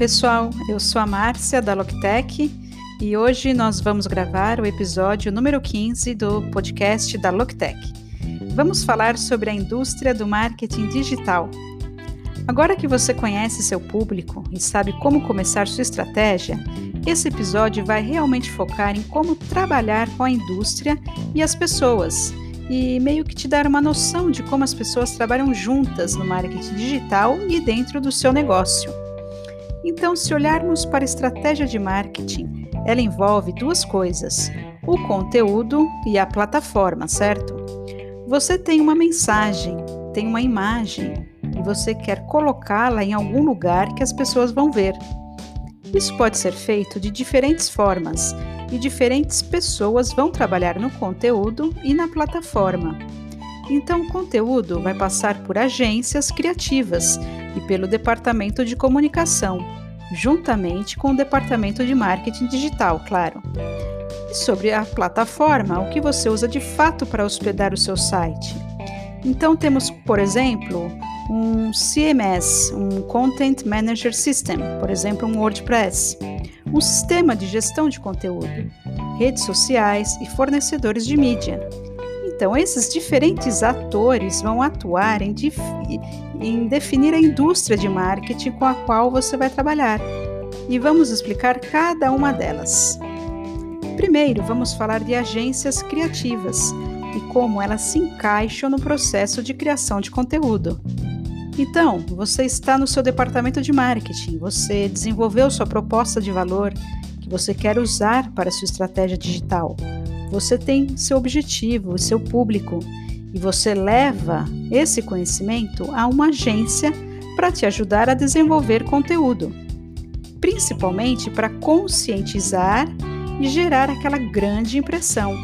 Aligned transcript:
Pessoal, 0.00 0.48
eu 0.66 0.80
sou 0.80 0.98
a 0.98 1.04
Márcia 1.04 1.60
da 1.60 1.74
Loctec 1.74 2.50
e 3.02 3.16
hoje 3.18 3.52
nós 3.52 3.82
vamos 3.82 4.06
gravar 4.06 4.58
o 4.58 4.64
episódio 4.64 5.30
número 5.30 5.60
15 5.60 6.14
do 6.14 6.40
podcast 6.50 7.18
da 7.18 7.28
Loctec. 7.28 7.76
Vamos 8.54 8.82
falar 8.82 9.18
sobre 9.18 9.50
a 9.50 9.52
indústria 9.52 10.14
do 10.14 10.26
marketing 10.26 10.88
digital. 10.88 11.50
Agora 12.48 12.76
que 12.76 12.88
você 12.88 13.12
conhece 13.12 13.62
seu 13.62 13.78
público 13.78 14.42
e 14.50 14.58
sabe 14.58 14.98
como 15.00 15.26
começar 15.26 15.68
sua 15.68 15.82
estratégia, 15.82 16.58
esse 17.06 17.28
episódio 17.28 17.84
vai 17.84 18.00
realmente 18.00 18.50
focar 18.50 18.96
em 18.96 19.02
como 19.02 19.36
trabalhar 19.36 20.08
com 20.16 20.24
a 20.24 20.30
indústria 20.30 20.98
e 21.34 21.42
as 21.42 21.54
pessoas 21.54 22.32
e 22.70 22.98
meio 23.00 23.22
que 23.22 23.34
te 23.34 23.46
dar 23.46 23.66
uma 23.66 23.82
noção 23.82 24.30
de 24.30 24.42
como 24.44 24.64
as 24.64 24.72
pessoas 24.72 25.10
trabalham 25.10 25.52
juntas 25.52 26.14
no 26.14 26.24
marketing 26.24 26.74
digital 26.74 27.36
e 27.50 27.60
dentro 27.60 28.00
do 28.00 28.10
seu 28.10 28.32
negócio. 28.32 28.90
Então, 29.84 30.14
se 30.14 30.34
olharmos 30.34 30.84
para 30.84 31.02
a 31.02 31.06
estratégia 31.06 31.66
de 31.66 31.78
marketing, 31.78 32.68
ela 32.86 33.00
envolve 33.00 33.52
duas 33.52 33.84
coisas: 33.84 34.50
o 34.86 34.98
conteúdo 35.06 35.88
e 36.06 36.18
a 36.18 36.26
plataforma, 36.26 37.08
certo? 37.08 37.56
Você 38.26 38.58
tem 38.58 38.80
uma 38.80 38.94
mensagem, 38.94 39.76
tem 40.12 40.26
uma 40.26 40.40
imagem 40.40 41.14
e 41.42 41.62
você 41.62 41.94
quer 41.94 42.26
colocá-la 42.26 43.02
em 43.02 43.12
algum 43.12 43.42
lugar 43.42 43.94
que 43.94 44.02
as 44.02 44.12
pessoas 44.12 44.52
vão 44.52 44.70
ver. 44.70 44.94
Isso 45.94 46.16
pode 46.16 46.38
ser 46.38 46.52
feito 46.52 47.00
de 47.00 47.10
diferentes 47.10 47.68
formas 47.68 48.34
e 48.70 48.78
diferentes 48.78 49.42
pessoas 49.42 50.12
vão 50.12 50.30
trabalhar 50.30 50.78
no 50.78 50.90
conteúdo 50.90 51.74
e 51.82 51.92
na 51.92 52.06
plataforma. 52.06 52.96
Então, 53.68 54.02
o 54.02 54.08
conteúdo 54.08 54.80
vai 54.80 54.94
passar 54.94 55.42
por 55.42 55.58
agências 55.58 56.30
criativas 56.30 57.18
e 57.56 57.60
pelo 57.62 57.86
departamento 57.86 58.64
de 58.64 58.76
comunicação, 58.76 59.58
juntamente 60.14 60.96
com 60.96 61.10
o 61.10 61.16
departamento 61.16 61.84
de 61.84 61.94
marketing 61.94 62.46
digital, 62.46 63.00
claro. 63.06 63.42
E 64.30 64.34
sobre 64.34 64.72
a 64.72 64.84
plataforma, 64.84 65.80
o 65.80 65.90
que 65.90 66.00
você 66.00 66.28
usa 66.28 66.46
de 66.46 66.60
fato 66.60 67.06
para 67.06 67.24
hospedar 67.24 67.72
o 67.74 67.76
seu 67.76 67.96
site. 67.96 68.54
Então, 69.24 69.56
temos, 69.56 69.90
por 69.90 70.18
exemplo, 70.18 70.90
um 71.30 71.70
CMS, 71.72 72.72
um 72.72 73.02
Content 73.02 73.64
Manager 73.64 74.14
System, 74.14 74.58
por 74.80 74.90
exemplo, 74.90 75.28
um 75.28 75.38
WordPress, 75.38 76.18
um 76.72 76.80
sistema 76.80 77.36
de 77.36 77.46
gestão 77.46 77.88
de 77.88 78.00
conteúdo, 78.00 78.48
redes 79.18 79.44
sociais 79.44 80.16
e 80.20 80.26
fornecedores 80.30 81.06
de 81.06 81.16
mídia. 81.16 81.60
Então, 82.26 82.56
esses 82.56 82.92
diferentes 82.92 83.62
atores 83.62 84.40
vão 84.40 84.62
atuar 84.62 85.20
em, 85.20 85.34
em 86.40 86.68
definir 86.68 87.14
a 87.14 87.18
indústria 87.18 87.76
de 87.76 87.88
marketing 87.88 88.52
com 88.52 88.66
a 88.66 88.74
qual 88.74 89.10
você 89.10 89.36
vai 89.36 89.48
trabalhar. 89.48 89.98
E 90.68 90.78
vamos 90.78 91.10
explicar 91.10 91.58
cada 91.58 92.12
uma 92.12 92.32
delas. 92.32 92.98
Primeiro, 93.96 94.42
vamos 94.42 94.74
falar 94.74 95.00
de 95.00 95.14
agências 95.14 95.82
criativas 95.82 96.72
e 97.16 97.20
como 97.32 97.60
elas 97.60 97.80
se 97.82 97.98
encaixam 97.98 98.70
no 98.70 98.78
processo 98.78 99.42
de 99.42 99.52
criação 99.52 100.00
de 100.00 100.10
conteúdo. 100.10 100.80
Então, 101.58 101.98
você 102.08 102.44
está 102.44 102.78
no 102.78 102.86
seu 102.86 103.02
departamento 103.02 103.60
de 103.60 103.72
marketing, 103.72 104.38
você 104.38 104.88
desenvolveu 104.88 105.50
sua 105.50 105.66
proposta 105.66 106.20
de 106.20 106.30
valor 106.30 106.72
que 107.20 107.28
você 107.28 107.52
quer 107.52 107.78
usar 107.78 108.32
para 108.32 108.50
sua 108.50 108.64
estratégia 108.64 109.18
digital. 109.18 109.76
Você 110.30 110.56
tem 110.56 110.96
seu 110.96 111.18
objetivo, 111.18 111.98
seu 111.98 112.20
público 112.20 112.78
e 113.32 113.38
você 113.38 113.74
leva 113.74 114.44
esse 114.70 115.02
conhecimento 115.02 115.90
a 115.94 116.06
uma 116.06 116.28
agência 116.28 116.92
para 117.36 117.52
te 117.52 117.64
ajudar 117.64 118.08
a 118.08 118.14
desenvolver 118.14 118.84
conteúdo, 118.84 119.52
principalmente 120.40 121.30
para 121.30 121.48
conscientizar 121.48 122.88
e 123.40 123.48
gerar 123.48 123.88
aquela 123.88 124.18
grande 124.18 124.78
impressão. 124.78 125.34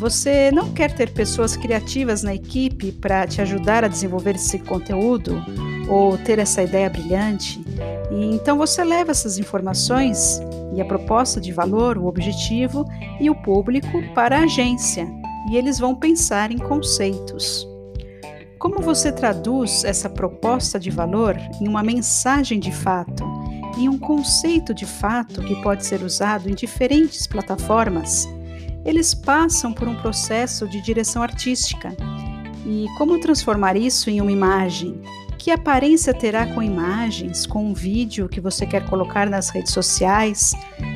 Você 0.00 0.50
não 0.52 0.72
quer 0.72 0.92
ter 0.92 1.10
pessoas 1.12 1.56
criativas 1.56 2.22
na 2.22 2.34
equipe 2.34 2.92
para 2.92 3.26
te 3.26 3.40
ajudar 3.40 3.82
a 3.82 3.88
desenvolver 3.88 4.34
esse 4.34 4.58
conteúdo 4.58 5.42
ou 5.88 6.18
ter 6.18 6.38
essa 6.38 6.62
ideia 6.62 6.90
brilhante? 6.90 7.64
E 8.10 8.26
então 8.26 8.58
você 8.58 8.84
leva 8.84 9.12
essas 9.12 9.38
informações 9.38 10.38
e 10.74 10.82
a 10.82 10.84
proposta 10.84 11.40
de 11.40 11.50
valor, 11.50 11.96
o 11.96 12.06
objetivo 12.06 12.84
e 13.18 13.30
o 13.30 13.34
público 13.34 14.02
para 14.14 14.36
a 14.36 14.42
agência 14.42 15.08
e 15.50 15.56
eles 15.56 15.78
vão 15.78 15.94
pensar 15.94 16.50
em 16.50 16.58
conceitos. 16.58 17.66
Como 18.58 18.80
você 18.80 19.12
traduz 19.12 19.84
essa 19.84 20.08
proposta 20.08 20.80
de 20.80 20.90
valor 20.90 21.36
em 21.60 21.68
uma 21.68 21.82
mensagem 21.82 22.58
de 22.58 22.72
fato, 22.72 23.22
em 23.76 23.88
um 23.88 23.98
conceito 23.98 24.72
de 24.72 24.86
fato 24.86 25.42
que 25.42 25.60
pode 25.62 25.84
ser 25.84 26.02
usado 26.02 26.48
em 26.48 26.54
diferentes 26.54 27.26
plataformas? 27.26 28.26
Eles 28.84 29.14
passam 29.14 29.72
por 29.72 29.86
um 29.86 29.96
processo 29.96 30.66
de 30.66 30.80
direção 30.80 31.22
artística. 31.22 31.94
E 32.64 32.86
como 32.96 33.20
transformar 33.20 33.76
isso 33.76 34.08
em 34.08 34.20
uma 34.20 34.32
imagem? 34.32 35.00
Que 35.38 35.50
aparência 35.50 36.14
terá 36.14 36.46
com 36.46 36.62
imagens, 36.62 37.46
com 37.46 37.66
um 37.66 37.74
vídeo 37.74 38.28
que 38.28 38.40
você 38.40 38.66
quer 38.66 38.88
colocar 38.88 39.28
nas 39.28 39.50
redes 39.50 39.72
sociais? 39.72 40.54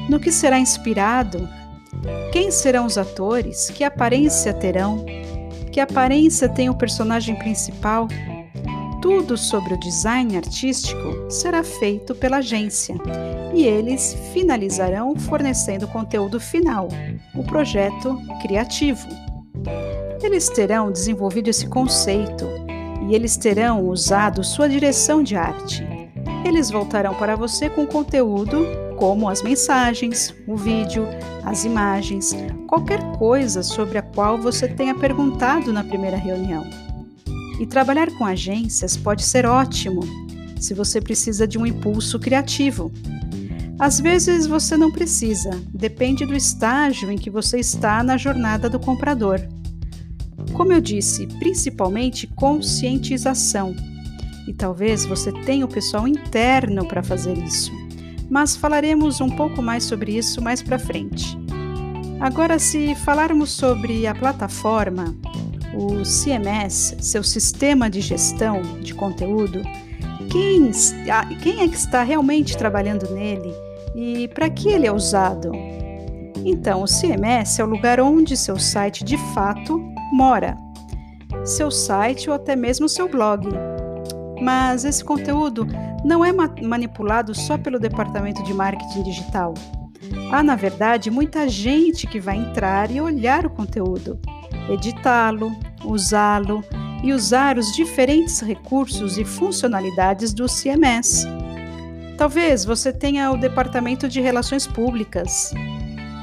No 0.09 0.19
que 0.19 0.33
será 0.33 0.59
inspirado? 0.59 1.49
Quem 2.33 2.51
serão 2.51 2.87
os 2.87 2.97
atores? 2.97 3.71
Que 3.71 3.85
aparência 3.85 4.53
terão? 4.53 5.05
Que 5.73 5.81
aparência 5.81 6.49
tem 6.49 6.69
o 6.69 6.75
personagem 6.75 7.37
principal? 7.37 8.09
Tudo 9.01 9.37
sobre 9.37 9.75
o 9.75 9.81
design 9.81 10.37
artístico 10.37 11.31
será 11.31 11.65
feito 11.65 12.15
pela 12.15 12.39
agência 12.39 12.95
e 13.55 13.65
eles 13.65 14.17
finalizarão 14.33 15.17
fornecendo 15.17 15.87
o 15.87 15.89
conteúdo 15.89 16.39
final, 16.39 16.89
o 17.35 17.43
projeto 17.43 18.21
criativo. 18.43 19.09
Eles 20.23 20.49
terão 20.49 20.93
desenvolvido 20.93 21.49
esse 21.49 21.67
conceito 21.67 22.47
e 23.09 23.15
eles 23.15 23.37
terão 23.37 23.87
usado 23.87 24.45
sua 24.45 24.69
direção 24.69 25.23
de 25.23 25.35
arte. 25.35 25.87
Eles 26.45 26.71
voltarão 26.71 27.15
para 27.15 27.37
você 27.37 27.71
com 27.71 27.87
conteúdo 27.87 28.67
como 29.01 29.31
as 29.31 29.41
mensagens, 29.43 30.35
o 30.47 30.55
vídeo, 30.55 31.09
as 31.43 31.65
imagens, 31.65 32.37
qualquer 32.69 33.01
coisa 33.17 33.63
sobre 33.63 33.97
a 33.97 34.03
qual 34.03 34.37
você 34.37 34.69
tenha 34.69 34.95
perguntado 34.95 35.73
na 35.73 35.83
primeira 35.83 36.19
reunião. 36.19 36.69
E 37.59 37.65
trabalhar 37.65 38.11
com 38.19 38.27
agências 38.27 38.99
pode 38.99 39.23
ser 39.25 39.47
ótimo 39.47 40.03
se 40.61 40.75
você 40.75 41.01
precisa 41.01 41.49
de 41.49 41.59
um 41.59 41.65
impulso 41.65 42.19
criativo. 42.19 42.93
Às 43.79 43.99
vezes 43.99 44.47
você 44.47 44.77
não 44.77 44.93
precisa, 44.93 45.51
depende 45.73 46.27
do 46.27 46.37
estágio 46.37 47.11
em 47.11 47.17
que 47.17 47.31
você 47.31 47.59
está 47.59 48.03
na 48.03 48.19
jornada 48.19 48.69
do 48.69 48.79
comprador. 48.79 49.41
Como 50.53 50.75
eu 50.75 50.81
disse, 50.81 51.27
principalmente 51.39 52.27
conscientização. 52.27 53.75
E 54.47 54.53
talvez 54.53 55.07
você 55.07 55.33
tenha 55.33 55.65
o 55.65 55.69
pessoal 55.69 56.07
interno 56.07 56.85
para 56.85 57.03
fazer 57.03 57.39
isso 57.39 57.80
mas 58.31 58.57
falaremos 58.57 59.21
um 59.21 59.29
pouco 59.29 59.61
mais 59.61 59.85
sobre 59.85 60.17
isso 60.17 60.41
mais 60.41 60.63
para 60.63 60.79
frente. 60.79 61.37
Agora, 62.21 62.59
se 62.59 62.95
falarmos 62.95 63.51
sobre 63.51 64.07
a 64.07 64.15
plataforma, 64.15 65.17
o 65.75 66.03
CMS, 66.03 66.97
seu 67.01 67.23
sistema 67.23 67.91
de 67.91 68.01
gestão 68.01 68.63
de 68.81 68.95
conteúdo, 68.95 69.63
quem, 70.31 70.71
quem 71.43 71.63
é 71.63 71.69
que 71.69 71.77
está 71.77 72.03
realmente 72.03 72.57
trabalhando 72.57 73.11
nele 73.13 73.53
e 73.97 74.29
para 74.29 74.49
que 74.49 74.69
ele 74.69 74.87
é 74.87 74.93
usado? 74.93 75.51
Então, 76.45 76.83
o 76.83 76.87
CMS 76.87 77.59
é 77.59 77.65
o 77.65 77.69
lugar 77.69 78.01
onde 78.01 78.37
seu 78.37 78.59
site 78.59 79.05
de 79.05 79.17
fato 79.35 79.81
mora. 80.13 80.57
Seu 81.45 81.71
site 81.71 82.29
ou 82.29 82.37
até 82.37 82.55
mesmo 82.55 82.89
seu 82.89 83.09
blog. 83.09 83.49
Mas 84.41 84.85
esse 84.85 85.05
conteúdo 85.05 85.67
não 86.05 86.25
é 86.25 86.33
ma 86.33 86.51
manipulado 86.63 87.35
só 87.35 87.59
pelo 87.59 87.79
departamento 87.79 88.43
de 88.43 88.55
marketing 88.55 89.03
digital. 89.03 89.55
Há, 90.33 90.43
na 90.43 90.57
verdade, 90.57 91.11
muita 91.11 91.49
gente 91.49 92.07
que 92.07 92.19
vai 92.19 92.37
entrar 92.37 92.91
e 92.91 93.01
olhar 93.01 93.45
o 93.45 93.51
conteúdo, 93.51 94.19
editá-lo, 94.69 95.53
usá-lo 95.85 96.65
e 97.03 97.13
usar 97.13 97.59
os 97.59 97.73
diferentes 97.73 98.41
recursos 98.41 99.19
e 99.19 99.25
funcionalidades 99.25 100.33
do 100.33 100.47
CMS. 100.47 101.27
Talvez 102.17 102.65
você 102.65 102.93
tenha 102.93 103.31
o 103.31 103.39
departamento 103.39 104.09
de 104.09 104.21
relações 104.21 104.67
públicas. 104.67 105.53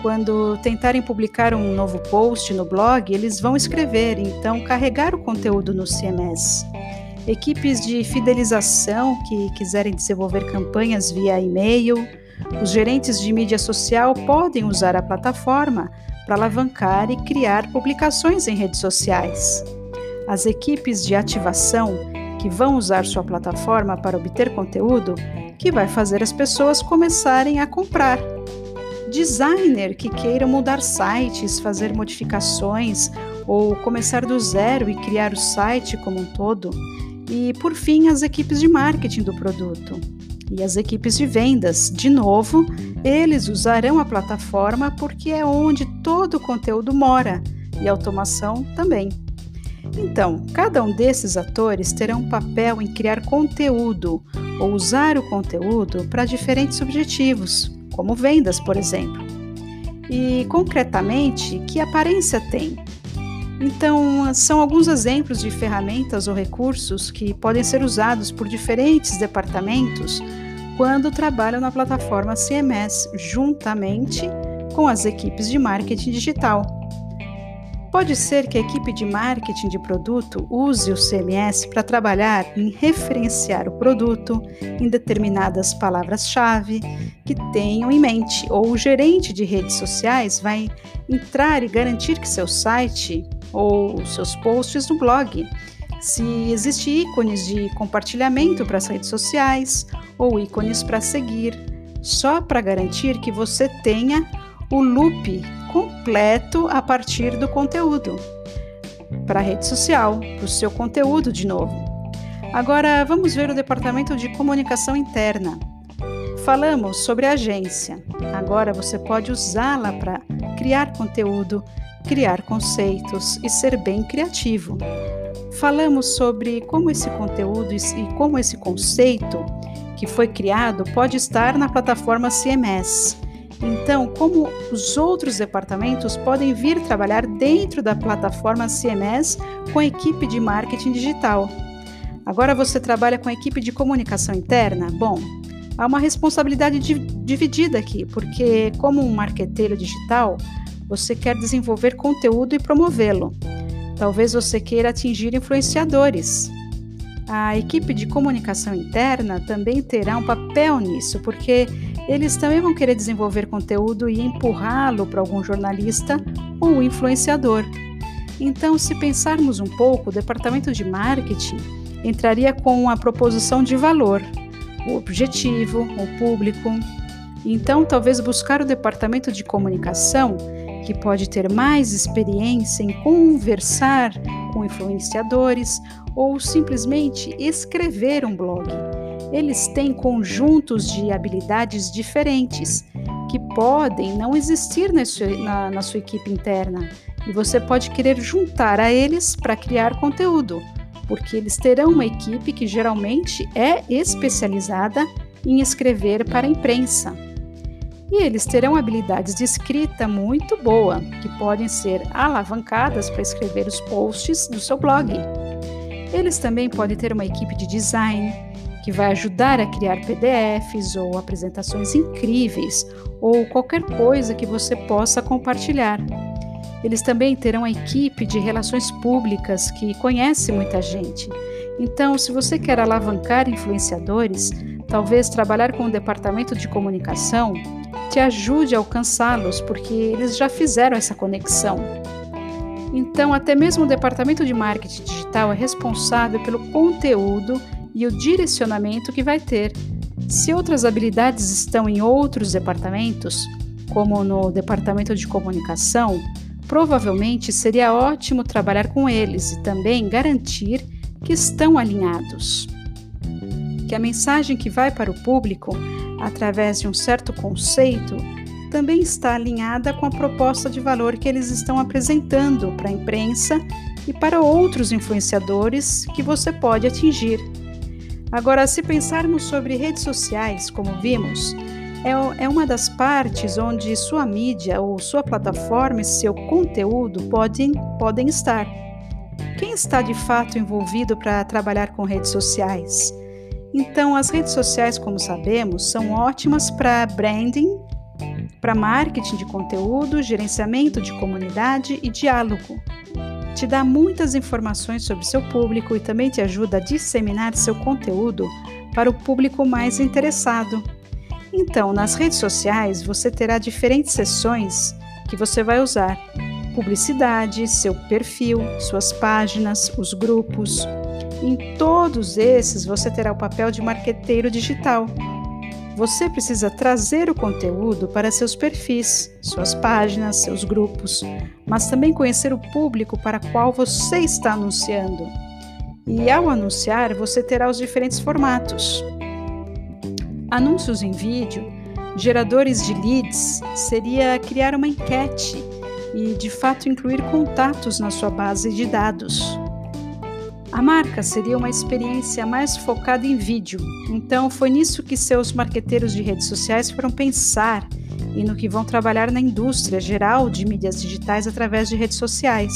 Quando 0.01 0.57
tentarem 0.61 1.01
publicar 1.01 1.53
um 1.53 1.73
novo 1.73 1.99
post 2.09 2.53
no 2.53 2.65
blog, 2.65 3.13
eles 3.13 3.39
vão 3.39 3.55
escrever, 3.55 4.19
então 4.19 4.63
carregar 4.63 5.13
o 5.15 5.19
conteúdo 5.19 5.73
no 5.73 5.85
CMS 5.85 6.65
equipes 7.27 7.81
de 7.85 8.03
fidelização 8.03 9.21
que 9.23 9.51
quiserem 9.51 9.93
desenvolver 9.93 10.49
campanhas 10.51 11.11
via 11.11 11.39
e-mail, 11.39 12.07
os 12.61 12.71
gerentes 12.71 13.19
de 13.19 13.33
mídia 13.33 13.59
social 13.59 14.13
podem 14.13 14.63
usar 14.63 14.95
a 14.95 15.01
plataforma 15.01 15.91
para 16.25 16.35
alavancar 16.35 17.11
e 17.11 17.17
criar 17.23 17.71
publicações 17.71 18.47
em 18.47 18.55
redes 18.55 18.79
sociais. 18.79 19.63
As 20.27 20.45
equipes 20.45 21.05
de 21.05 21.15
ativação 21.15 21.97
que 22.39 22.49
vão 22.49 22.75
usar 22.75 23.05
sua 23.05 23.23
plataforma 23.23 23.97
para 23.97 24.17
obter 24.17 24.53
conteúdo, 24.53 25.15
que 25.57 25.71
vai 25.71 25.87
fazer 25.87 26.21
as 26.21 26.31
pessoas 26.31 26.81
começarem 26.81 27.59
a 27.59 27.67
comprar. 27.67 28.19
Designer 29.09 29.95
que 29.95 30.09
queira 30.09 30.45
mudar 30.45 30.81
sites, 30.81 31.59
fazer 31.59 31.95
modificações 31.95 33.09
ou 33.47 33.75
começar 33.77 34.25
do 34.25 34.39
zero 34.39 34.89
e 34.89 34.95
criar 34.95 35.33
o 35.33 35.37
site 35.37 35.97
como 35.97 36.19
um 36.19 36.25
todo. 36.25 36.69
E 37.29 37.53
por 37.59 37.73
fim, 37.73 38.07
as 38.07 38.21
equipes 38.21 38.59
de 38.59 38.67
marketing 38.67 39.23
do 39.23 39.33
produto. 39.33 39.99
E 40.49 40.63
as 40.63 40.77
equipes 40.77 41.17
de 41.17 41.25
vendas, 41.25 41.91
de 41.91 42.09
novo, 42.09 42.65
eles 43.03 43.49
usarão 43.49 43.99
a 43.99 44.05
plataforma 44.05 44.91
porque 44.91 45.29
é 45.29 45.45
onde 45.45 45.85
todo 46.01 46.35
o 46.35 46.39
conteúdo 46.39 46.93
mora 46.93 47.43
e 47.81 47.87
a 47.87 47.91
automação 47.91 48.65
também. 48.75 49.09
Então, 49.97 50.45
cada 50.53 50.83
um 50.83 50.95
desses 50.95 51.37
atores 51.37 51.91
terá 51.91 52.15
um 52.15 52.29
papel 52.29 52.81
em 52.81 52.87
criar 52.87 53.25
conteúdo 53.25 54.23
ou 54.59 54.73
usar 54.73 55.17
o 55.17 55.29
conteúdo 55.29 56.05
para 56.05 56.25
diferentes 56.25 56.81
objetivos, 56.81 57.71
como 57.93 58.15
vendas, 58.15 58.59
por 58.59 58.77
exemplo. 58.77 59.25
E, 60.09 60.45
concretamente, 60.49 61.59
que 61.67 61.79
aparência 61.79 62.39
tem? 62.49 62.77
Então, 63.59 64.33
são 64.33 64.61
alguns 64.61 64.87
exemplos 64.87 65.39
de 65.39 65.49
ferramentas 65.49 66.27
ou 66.27 66.35
recursos 66.35 67.09
que 67.09 67.33
podem 67.33 67.63
ser 67.63 67.83
usados 67.83 68.31
por 68.31 68.47
diferentes 68.47 69.17
departamentos 69.17 70.21
quando 70.77 71.09
trabalham 71.09 71.59
na 71.59 71.71
plataforma 71.71 72.35
CMS 72.35 73.09
juntamente 73.15 74.29
com 74.75 74.87
as 74.87 75.05
equipes 75.05 75.49
de 75.49 75.57
marketing 75.57 76.11
digital. 76.11 76.77
Pode 77.91 78.15
ser 78.15 78.47
que 78.47 78.59
a 78.59 78.61
equipe 78.61 78.93
de 78.93 79.05
marketing 79.05 79.69
de 79.69 79.79
produto 79.79 80.45
use 80.51 80.91
o 80.91 80.95
CMS 80.95 81.65
para 81.65 81.81
trabalhar 81.81 82.45
em 82.55 82.69
referenciar 82.69 83.67
o 83.67 83.71
produto 83.71 84.39
em 84.79 84.87
determinadas 84.87 85.73
palavras-chave 85.73 86.81
que 87.25 87.33
tenham 87.51 87.91
em 87.91 87.99
mente, 87.99 88.45
ou 88.51 88.69
o 88.69 88.77
gerente 88.77 89.33
de 89.33 89.43
redes 89.43 89.75
sociais 89.75 90.39
vai 90.39 90.69
entrar 91.09 91.63
e 91.63 91.67
garantir 91.67 92.19
que 92.19 92.29
seu 92.29 92.45
site 92.45 93.25
ou 93.53 94.05
seus 94.05 94.35
posts 94.37 94.89
no 94.89 94.97
blog, 94.97 95.47
se 95.99 96.51
existe 96.51 96.89
ícones 96.89 97.45
de 97.47 97.69
compartilhamento 97.75 98.65
para 98.65 98.77
as 98.77 98.87
redes 98.87 99.09
sociais 99.09 99.85
ou 100.17 100.39
ícones 100.39 100.83
para 100.83 101.01
seguir, 101.01 101.57
só 102.01 102.41
para 102.41 102.61
garantir 102.61 103.19
que 103.19 103.31
você 103.31 103.67
tenha 103.83 104.25
o 104.71 104.81
loop 104.81 105.41
completo 105.71 106.67
a 106.69 106.81
partir 106.81 107.37
do 107.37 107.47
conteúdo. 107.47 108.15
Para 109.25 109.39
a 109.39 109.43
rede 109.43 109.65
social, 109.65 110.19
para 110.19 110.45
o 110.45 110.47
seu 110.47 110.69
conteúdo 110.69 111.31
de 111.31 111.47
novo. 111.47 111.73
Agora 112.53 113.03
vamos 113.03 113.35
ver 113.35 113.49
o 113.49 113.55
departamento 113.55 114.15
de 114.15 114.29
comunicação 114.29 114.95
interna. 114.95 115.59
Falamos 116.45 116.97
sobre 116.97 117.25
a 117.25 117.31
agência. 117.31 118.01
Agora 118.33 118.71
você 118.71 118.97
pode 118.97 119.31
usá-la 119.31 119.91
para 119.93 120.21
criar 120.57 120.93
conteúdo, 120.93 121.63
criar 122.07 122.41
conceitos 122.43 123.37
e 123.43 123.49
ser 123.49 123.77
bem 123.77 124.03
criativo. 124.03 124.77
Falamos 125.59 126.15
sobre 126.15 126.61
como 126.61 126.89
esse 126.89 127.09
conteúdo 127.11 127.73
e 127.73 128.13
como 128.15 128.37
esse 128.39 128.57
conceito 128.57 129.45
que 129.95 130.07
foi 130.07 130.27
criado 130.27 130.83
pode 130.93 131.17
estar 131.17 131.57
na 131.57 131.67
plataforma 131.67 132.29
CMS 132.29 133.17
então, 133.61 134.07
como 134.07 134.47
os 134.71 134.97
outros 134.97 135.37
departamentos 135.37 136.15
podem 136.17 136.53
vir 136.53 136.79
trabalhar 136.81 137.25
dentro 137.25 137.81
da 137.81 137.95
plataforma 137.95 138.67
CMS 138.67 139.37
com 139.73 139.79
a 139.79 139.85
equipe 139.85 140.27
de 140.27 140.39
marketing 140.39 140.91
digital? 140.91 141.49
Agora 142.25 142.53
você 142.53 142.79
trabalha 142.79 143.17
com 143.17 143.29
a 143.29 143.33
equipe 143.33 143.59
de 143.59 143.71
comunicação 143.71 144.35
interna? 144.35 144.89
Bom, 144.91 145.19
há 145.77 145.87
uma 145.87 145.99
responsabilidade 145.99 146.79
dividida 146.79 147.79
aqui, 147.79 148.05
porque, 148.05 148.71
como 148.77 149.01
um 149.01 149.13
marqueteiro 149.13 149.75
digital, 149.75 150.37
você 150.87 151.15
quer 151.15 151.35
desenvolver 151.35 151.95
conteúdo 151.95 152.55
e 152.55 152.59
promovê-lo. 152.59 153.33
Talvez 153.97 154.33
você 154.33 154.59
queira 154.59 154.89
atingir 154.89 155.33
influenciadores. 155.35 156.49
A 157.27 157.57
equipe 157.57 157.93
de 157.93 158.07
comunicação 158.07 158.73
interna 158.73 159.39
também 159.45 159.81
terá 159.81 160.17
um 160.17 160.25
papel 160.25 160.79
nisso, 160.79 161.19
porque 161.19 161.67
eles 162.07 162.37
também 162.37 162.61
vão 162.61 162.73
querer 162.73 162.95
desenvolver 162.95 163.47
conteúdo 163.47 164.09
e 164.09 164.21
empurrá-lo 164.21 165.05
para 165.05 165.19
algum 165.19 165.43
jornalista 165.43 166.17
ou 166.61 166.81
influenciador. 166.81 167.65
Então, 168.39 168.77
se 168.77 168.95
pensarmos 168.95 169.59
um 169.59 169.65
pouco, 169.65 170.09
o 170.09 170.13
departamento 170.13 170.71
de 170.71 170.85
marketing 170.85 171.57
entraria 172.03 172.53
com 172.53 172.89
a 172.89 172.95
proposição 172.95 173.61
de 173.61 173.75
valor, 173.75 174.21
o 174.87 174.95
objetivo, 174.95 175.81
o 175.81 176.19
público. 176.19 176.69
Então, 177.43 177.83
talvez 177.83 178.19
buscar 178.21 178.61
o 178.61 178.65
departamento 178.65 179.31
de 179.31 179.43
comunicação, 179.43 180.37
que 180.87 180.93
pode 180.93 181.29
ter 181.29 181.51
mais 181.51 181.91
experiência 181.91 182.81
em 182.81 182.93
conversar 183.03 184.13
com 184.53 184.63
influenciadores 184.63 185.81
ou 186.15 186.39
simplesmente 186.39 187.35
escrever 187.37 188.23
um 188.23 188.33
blog 188.33 188.63
eles 189.33 189.67
têm 189.67 189.91
conjuntos 189.91 190.89
de 190.89 191.11
habilidades 191.11 191.91
diferentes 191.91 192.85
que 193.29 193.37
podem 193.53 194.17
não 194.17 194.33
existir 194.33 194.93
na 194.93 195.03
sua, 195.03 195.27
na, 195.27 195.69
na 195.69 195.81
sua 195.81 195.97
equipe 195.97 196.31
interna 196.31 196.89
e 197.27 197.33
você 197.33 197.59
pode 197.59 197.91
querer 197.91 198.17
juntar 198.21 198.79
a 198.79 198.89
eles 198.89 199.35
para 199.35 199.57
criar 199.57 199.99
conteúdo, 199.99 200.61
porque 201.05 201.35
eles 201.35 201.57
terão 201.57 201.89
uma 201.89 202.05
equipe 202.05 202.53
que 202.53 202.65
geralmente 202.65 203.45
é 203.53 203.83
especializada 203.89 205.05
em 205.45 205.59
escrever 205.59 206.23
para 206.23 206.47
a 206.47 206.49
imprensa. 206.49 207.26
E 208.11 208.23
eles 208.23 208.45
terão 208.45 208.75
habilidades 208.75 209.35
de 209.35 209.43
escrita 209.43 210.07
muito 210.07 210.55
boa, 210.63 211.01
que 211.21 211.29
podem 211.37 211.67
ser 211.67 212.01
alavancadas 212.13 213.09
para 213.09 213.21
escrever 213.21 213.67
os 213.67 213.81
posts 213.81 214.47
do 214.47 214.59
seu 214.59 214.77
blog. 214.77 215.11
Eles 216.13 216.37
também 216.37 216.69
podem 216.69 216.95
ter 216.95 217.11
uma 217.11 217.25
equipe 217.25 217.55
de 217.55 217.67
design, 217.67 218.33
que 218.85 218.91
vai 218.93 219.11
ajudar 219.11 219.59
a 219.59 219.65
criar 219.65 219.97
PDFs 220.05 220.95
ou 220.95 221.17
apresentações 221.17 221.93
incríveis 221.93 222.85
ou 223.19 223.45
qualquer 223.47 223.83
coisa 223.83 224.33
que 224.33 224.45
você 224.45 224.73
possa 224.73 225.21
compartilhar. 225.21 225.99
Eles 226.81 227.01
também 227.01 227.35
terão 227.35 227.65
a 227.65 227.69
equipe 227.69 228.25
de 228.25 228.39
relações 228.39 228.89
públicas 229.01 229.69
que 229.71 229.93
conhece 229.95 230.53
muita 230.53 230.81
gente. 230.81 231.27
Então, 231.77 232.17
se 232.17 232.31
você 232.31 232.57
quer 232.57 232.79
alavancar 232.79 233.49
influenciadores, 233.49 234.51
talvez 234.87 235.27
trabalhar 235.27 235.73
com 235.73 235.85
o 235.85 235.91
departamento 235.91 236.55
de 236.55 236.69
comunicação 236.69 237.53
te 238.17 238.21
ajude 238.21 238.73
a 238.73 238.79
alcançá-los, 238.79 239.61
porque 239.61 239.93
eles 239.93 240.35
já 240.35 240.49
fizeram 240.49 240.97
essa 240.97 241.13
conexão. 241.13 241.77
Então, 242.91 243.31
até 243.31 243.53
mesmo 243.53 243.83
o 243.83 243.87
departamento 243.87 244.43
de 244.43 244.55
marketing 244.55 245.03
digital 245.03 245.53
é 245.53 245.55
responsável 245.55 246.39
pelo 246.39 246.57
conteúdo 246.71 247.61
e 247.93 248.07
o 248.07 248.11
direcionamento 248.11 249.13
que 249.13 249.21
vai 249.21 249.39
ter. 249.39 249.71
Se 250.27 250.51
outras 250.51 250.83
habilidades 250.83 251.51
estão 251.51 251.87
em 251.87 252.01
outros 252.01 252.53
departamentos, 252.53 253.45
como 253.93 254.23
no 254.23 254.49
departamento 254.49 255.13
de 255.13 255.27
comunicação, 255.27 256.19
provavelmente 256.67 257.51
seria 257.53 257.93
ótimo 257.93 258.43
trabalhar 258.43 258.87
com 258.87 259.07
eles 259.07 259.51
e 259.51 259.61
também 259.61 260.09
garantir 260.09 260.83
que 261.23 261.33
estão 261.33 261.77
alinhados. 261.77 262.65
Que 263.87 263.93
a 263.93 263.99
mensagem 263.99 264.57
que 264.57 264.71
vai 264.71 264.89
para 264.89 265.11
o 265.11 265.23
público, 265.23 265.77
através 266.19 266.79
de 266.79 266.87
um 266.87 266.93
certo 266.93 267.33
conceito, 267.33 268.15
também 268.69 268.99
está 268.99 269.35
alinhada 269.35 269.93
com 269.93 270.05
a 270.05 270.09
proposta 270.09 270.69
de 270.69 270.79
valor 270.79 271.17
que 271.17 271.27
eles 271.27 271.49
estão 271.49 271.79
apresentando 271.79 272.71
para 272.73 272.89
a 272.89 272.91
imprensa 272.91 273.59
e 274.07 274.13
para 274.13 274.41
outros 274.41 274.91
influenciadores 274.91 276.05
que 276.15 276.21
você 276.21 276.51
pode 276.51 276.87
atingir. 276.87 277.39
Agora, 278.31 278.67
se 278.67 278.81
pensarmos 278.81 279.43
sobre 279.43 279.77
redes 279.77 280.03
sociais, 280.03 280.69
como 280.69 280.99
vimos, 281.01 281.55
é, 282.03 282.43
é 282.43 282.49
uma 282.49 282.65
das 282.65 282.89
partes 282.89 283.57
onde 283.57 283.95
sua 283.95 284.25
mídia 284.25 284.81
ou 284.81 284.99
sua 284.99 285.23
plataforma 285.23 286.01
e 286.01 286.05
seu 286.05 286.33
conteúdo 286.33 287.23
podem, 287.23 287.71
podem 287.97 288.27
estar. 288.27 288.67
Quem 289.57 289.73
está 289.73 290.01
de 290.01 290.13
fato 290.13 290.57
envolvido 290.57 291.17
para 291.17 291.43
trabalhar 291.43 291.93
com 291.93 292.03
redes 292.03 292.29
sociais? 292.29 293.13
Então, 293.73 294.15
as 294.15 294.29
redes 294.29 294.53
sociais, 294.53 294.97
como 294.97 295.19
sabemos, 295.19 295.91
são 295.91 296.11
ótimas 296.11 296.71
para 296.71 297.05
branding, 297.05 297.79
para 298.61 298.73
marketing 298.73 299.35
de 299.35 299.45
conteúdo, 299.45 300.21
gerenciamento 300.21 301.01
de 301.01 301.17
comunidade 301.19 301.99
e 302.01 302.09
diálogo 302.09 302.81
te 303.57 303.65
dá 303.65 303.83
muitas 303.83 304.35
informações 304.35 305.03
sobre 305.03 305.25
seu 305.25 305.41
público 305.49 305.95
e 305.95 305.99
também 305.99 306.29
te 306.29 306.39
ajuda 306.39 306.77
a 306.77 306.79
disseminar 306.79 307.55
seu 307.55 307.73
conteúdo 307.73 308.47
para 308.93 309.09
o 309.09 309.13
público 309.13 309.65
mais 309.65 309.99
interessado. 309.99 310.83
Então, 311.51 311.91
nas 311.91 312.13
redes 312.13 312.37
sociais, 312.37 313.01
você 313.01 313.31
terá 313.31 313.57
diferentes 313.57 314.13
seções 314.13 314.93
que 315.27 315.35
você 315.35 315.63
vai 315.63 315.81
usar: 315.81 316.19
publicidade, 316.75 317.67
seu 317.67 317.95
perfil, 318.07 318.59
suas 318.79 319.11
páginas, 319.11 319.91
os 319.97 320.13
grupos. 320.13 320.87
Em 321.41 321.75
todos 321.77 322.37
esses, 322.37 322.85
você 322.85 323.11
terá 323.11 323.31
o 323.31 323.37
papel 323.37 323.69
de 323.71 323.81
marqueteiro 323.81 324.49
digital, 324.49 325.05
Você 325.97 326.29
precisa 326.29 326.69
trazer 326.69 327.27
o 327.27 327.33
conteúdo 327.33 328.07
para 328.07 328.29
seus 328.29 328.55
perfis, 328.55 329.31
suas 329.41 329.73
páginas, 329.73 330.35
seus 330.35 330.63
grupos, 330.63 331.23
mas 331.65 331.89
também 331.89 332.13
conhecer 332.13 332.53
o 332.53 332.59
público 332.71 333.17
para 333.17 333.39
qual 333.39 333.73
você 333.73 334.19
está 334.19 334.53
anunciando. 334.53 335.27
E 336.05 336.29
ao 336.29 336.51
anunciar, 336.51 337.15
você 337.15 337.41
terá 337.41 337.67
os 337.67 337.79
diferentes 337.79 338.19
formatos. 338.19 339.03
Anúncios 340.51 341.01
em 341.01 341.09
vídeo, 341.09 341.65
geradores 342.15 342.85
de 342.85 342.93
leads, 342.93 343.61
seria 343.73 344.37
criar 344.37 344.75
uma 344.75 344.87
enquete 344.87 345.57
e 346.13 346.35
de 346.35 346.51
fato 346.51 346.87
incluir 346.87 347.23
contatos 347.31 347.99
na 347.99 348.11
sua 348.11 348.29
base 348.29 348.71
de 348.71 348.85
dados. 348.85 349.59
A 350.71 350.81
marca 350.81 351.23
seria 351.23 351.57
uma 351.57 351.69
experiência 351.69 352.45
mais 352.45 352.75
focada 352.75 353.25
em 353.25 353.37
vídeo, 353.37 353.79
então 354.09 354.49
foi 354.49 354.69
nisso 354.69 355.01
que 355.01 355.15
seus 355.15 355.53
marqueteiros 355.53 356.13
de 356.13 356.21
redes 356.21 356.47
sociais 356.47 356.91
foram 356.91 357.09
pensar 357.09 357.87
e 358.35 358.43
no 358.43 358.55
que 358.55 358.67
vão 358.67 358.83
trabalhar 358.83 359.31
na 359.31 359.39
indústria 359.39 359.99
geral 359.99 360.49
de 360.49 360.65
mídias 360.65 361.01
digitais 361.01 361.47
através 361.47 361.89
de 361.89 361.95
redes 361.95 362.17
sociais. 362.17 362.73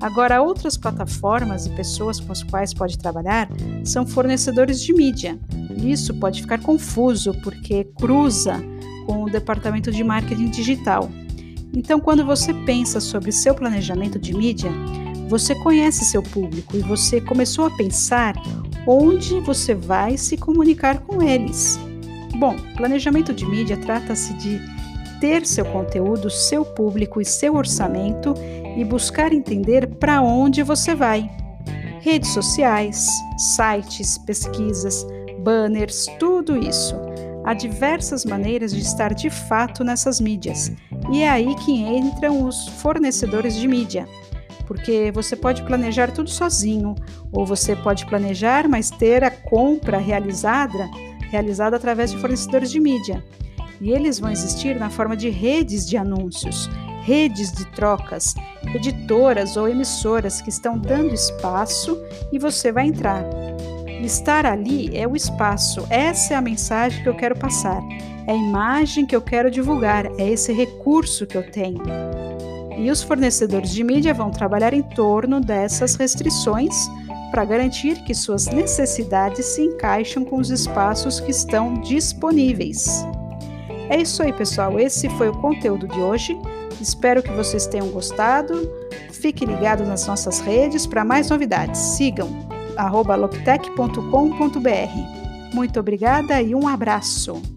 Agora, 0.00 0.42
outras 0.42 0.76
plataformas 0.76 1.66
e 1.66 1.70
pessoas 1.70 2.20
com 2.20 2.30
as 2.30 2.42
quais 2.42 2.72
pode 2.72 2.98
trabalhar 2.98 3.48
são 3.82 4.06
fornecedores 4.06 4.80
de 4.80 4.92
mídia. 4.92 5.38
Isso 5.76 6.14
pode 6.14 6.42
ficar 6.42 6.60
confuso 6.60 7.32
porque 7.42 7.84
cruza 7.98 8.62
com 9.06 9.24
o 9.24 9.30
departamento 9.30 9.90
de 9.90 10.04
marketing 10.04 10.50
digital. 10.50 11.10
Então, 11.74 11.98
quando 11.98 12.24
você 12.24 12.52
pensa 12.52 13.00
sobre 13.00 13.32
seu 13.32 13.54
planejamento 13.54 14.18
de 14.18 14.34
mídia, 14.34 14.70
você 15.28 15.54
conhece 15.56 16.04
seu 16.04 16.22
público 16.22 16.76
e 16.76 16.80
você 16.80 17.20
começou 17.20 17.66
a 17.66 17.70
pensar 17.76 18.34
onde 18.86 19.40
você 19.40 19.74
vai 19.74 20.16
se 20.16 20.36
comunicar 20.36 21.00
com 21.00 21.20
eles. 21.20 21.78
Bom, 22.38 22.56
planejamento 22.76 23.32
de 23.32 23.44
mídia 23.44 23.76
trata-se 23.76 24.32
de 24.34 24.60
ter 25.20 25.44
seu 25.46 25.64
conteúdo, 25.64 26.30
seu 26.30 26.64
público 26.64 27.20
e 27.20 27.24
seu 27.24 27.56
orçamento 27.56 28.34
e 28.76 28.84
buscar 28.84 29.32
entender 29.32 29.86
para 29.96 30.20
onde 30.20 30.62
você 30.62 30.94
vai. 30.94 31.28
Redes 32.00 32.30
sociais, 32.30 33.08
sites, 33.56 34.18
pesquisas, 34.18 35.04
banners, 35.40 36.06
tudo 36.20 36.56
isso. 36.56 36.94
Há 37.44 37.54
diversas 37.54 38.24
maneiras 38.24 38.72
de 38.72 38.80
estar 38.80 39.14
de 39.14 39.30
fato 39.30 39.82
nessas 39.82 40.20
mídias, 40.20 40.72
e 41.12 41.22
é 41.22 41.30
aí 41.30 41.54
que 41.56 41.72
entram 41.72 42.44
os 42.44 42.68
fornecedores 42.68 43.54
de 43.56 43.68
mídia 43.68 44.06
porque 44.66 45.10
você 45.12 45.36
pode 45.36 45.62
planejar 45.62 46.10
tudo 46.10 46.28
sozinho, 46.28 46.94
ou 47.32 47.46
você 47.46 47.76
pode 47.76 48.04
planejar, 48.06 48.68
mas 48.68 48.90
ter 48.90 49.22
a 49.24 49.30
compra 49.30 49.98
realizada, 49.98 50.88
realizada 51.30 51.76
através 51.76 52.10
de 52.10 52.20
fornecedores 52.20 52.70
de 52.70 52.80
mídia. 52.80 53.24
E 53.80 53.90
eles 53.90 54.18
vão 54.18 54.30
existir 54.30 54.78
na 54.78 54.90
forma 54.90 55.16
de 55.16 55.28
redes 55.28 55.86
de 55.86 55.96
anúncios, 55.96 56.68
redes 57.02 57.52
de 57.52 57.64
trocas, 57.66 58.34
editoras 58.74 59.56
ou 59.56 59.68
emissoras 59.68 60.40
que 60.40 60.50
estão 60.50 60.78
dando 60.78 61.14
espaço 61.14 61.96
e 62.32 62.38
você 62.38 62.72
vai 62.72 62.86
entrar. 62.86 63.24
Estar 64.02 64.44
ali 64.44 64.96
é 64.96 65.06
o 65.06 65.16
espaço, 65.16 65.86
essa 65.88 66.34
é 66.34 66.36
a 66.36 66.42
mensagem 66.42 67.02
que 67.02 67.08
eu 67.08 67.16
quero 67.16 67.36
passar, 67.36 67.80
é 68.26 68.32
a 68.32 68.36
imagem 68.36 69.06
que 69.06 69.16
eu 69.16 69.22
quero 69.22 69.50
divulgar, 69.50 70.06
é 70.18 70.28
esse 70.28 70.52
recurso 70.52 71.26
que 71.26 71.36
eu 71.36 71.50
tenho. 71.50 71.82
E 72.76 72.90
os 72.90 73.02
fornecedores 73.02 73.70
de 73.70 73.82
mídia 73.82 74.12
vão 74.12 74.30
trabalhar 74.30 74.74
em 74.74 74.82
torno 74.82 75.40
dessas 75.40 75.94
restrições 75.94 76.74
para 77.30 77.44
garantir 77.44 78.02
que 78.04 78.14
suas 78.14 78.46
necessidades 78.46 79.44
se 79.46 79.62
encaixam 79.62 80.24
com 80.24 80.36
os 80.36 80.50
espaços 80.50 81.20
que 81.20 81.30
estão 81.30 81.80
disponíveis. 81.80 83.04
É 83.88 84.00
isso 84.00 84.22
aí, 84.22 84.32
pessoal. 84.32 84.78
Esse 84.78 85.08
foi 85.10 85.28
o 85.28 85.40
conteúdo 85.40 85.88
de 85.88 86.00
hoje. 86.00 86.36
Espero 86.80 87.22
que 87.22 87.32
vocês 87.32 87.66
tenham 87.66 87.88
gostado. 87.88 88.70
Fique 89.10 89.44
ligado 89.44 89.84
nas 89.84 90.06
nossas 90.06 90.40
redes 90.40 90.86
para 90.86 91.04
mais 91.04 91.30
novidades. 91.30 91.80
Sigam 91.80 92.28
loctech.com.br. 93.18 95.54
Muito 95.54 95.80
obrigada 95.80 96.42
e 96.42 96.54
um 96.54 96.68
abraço. 96.68 97.55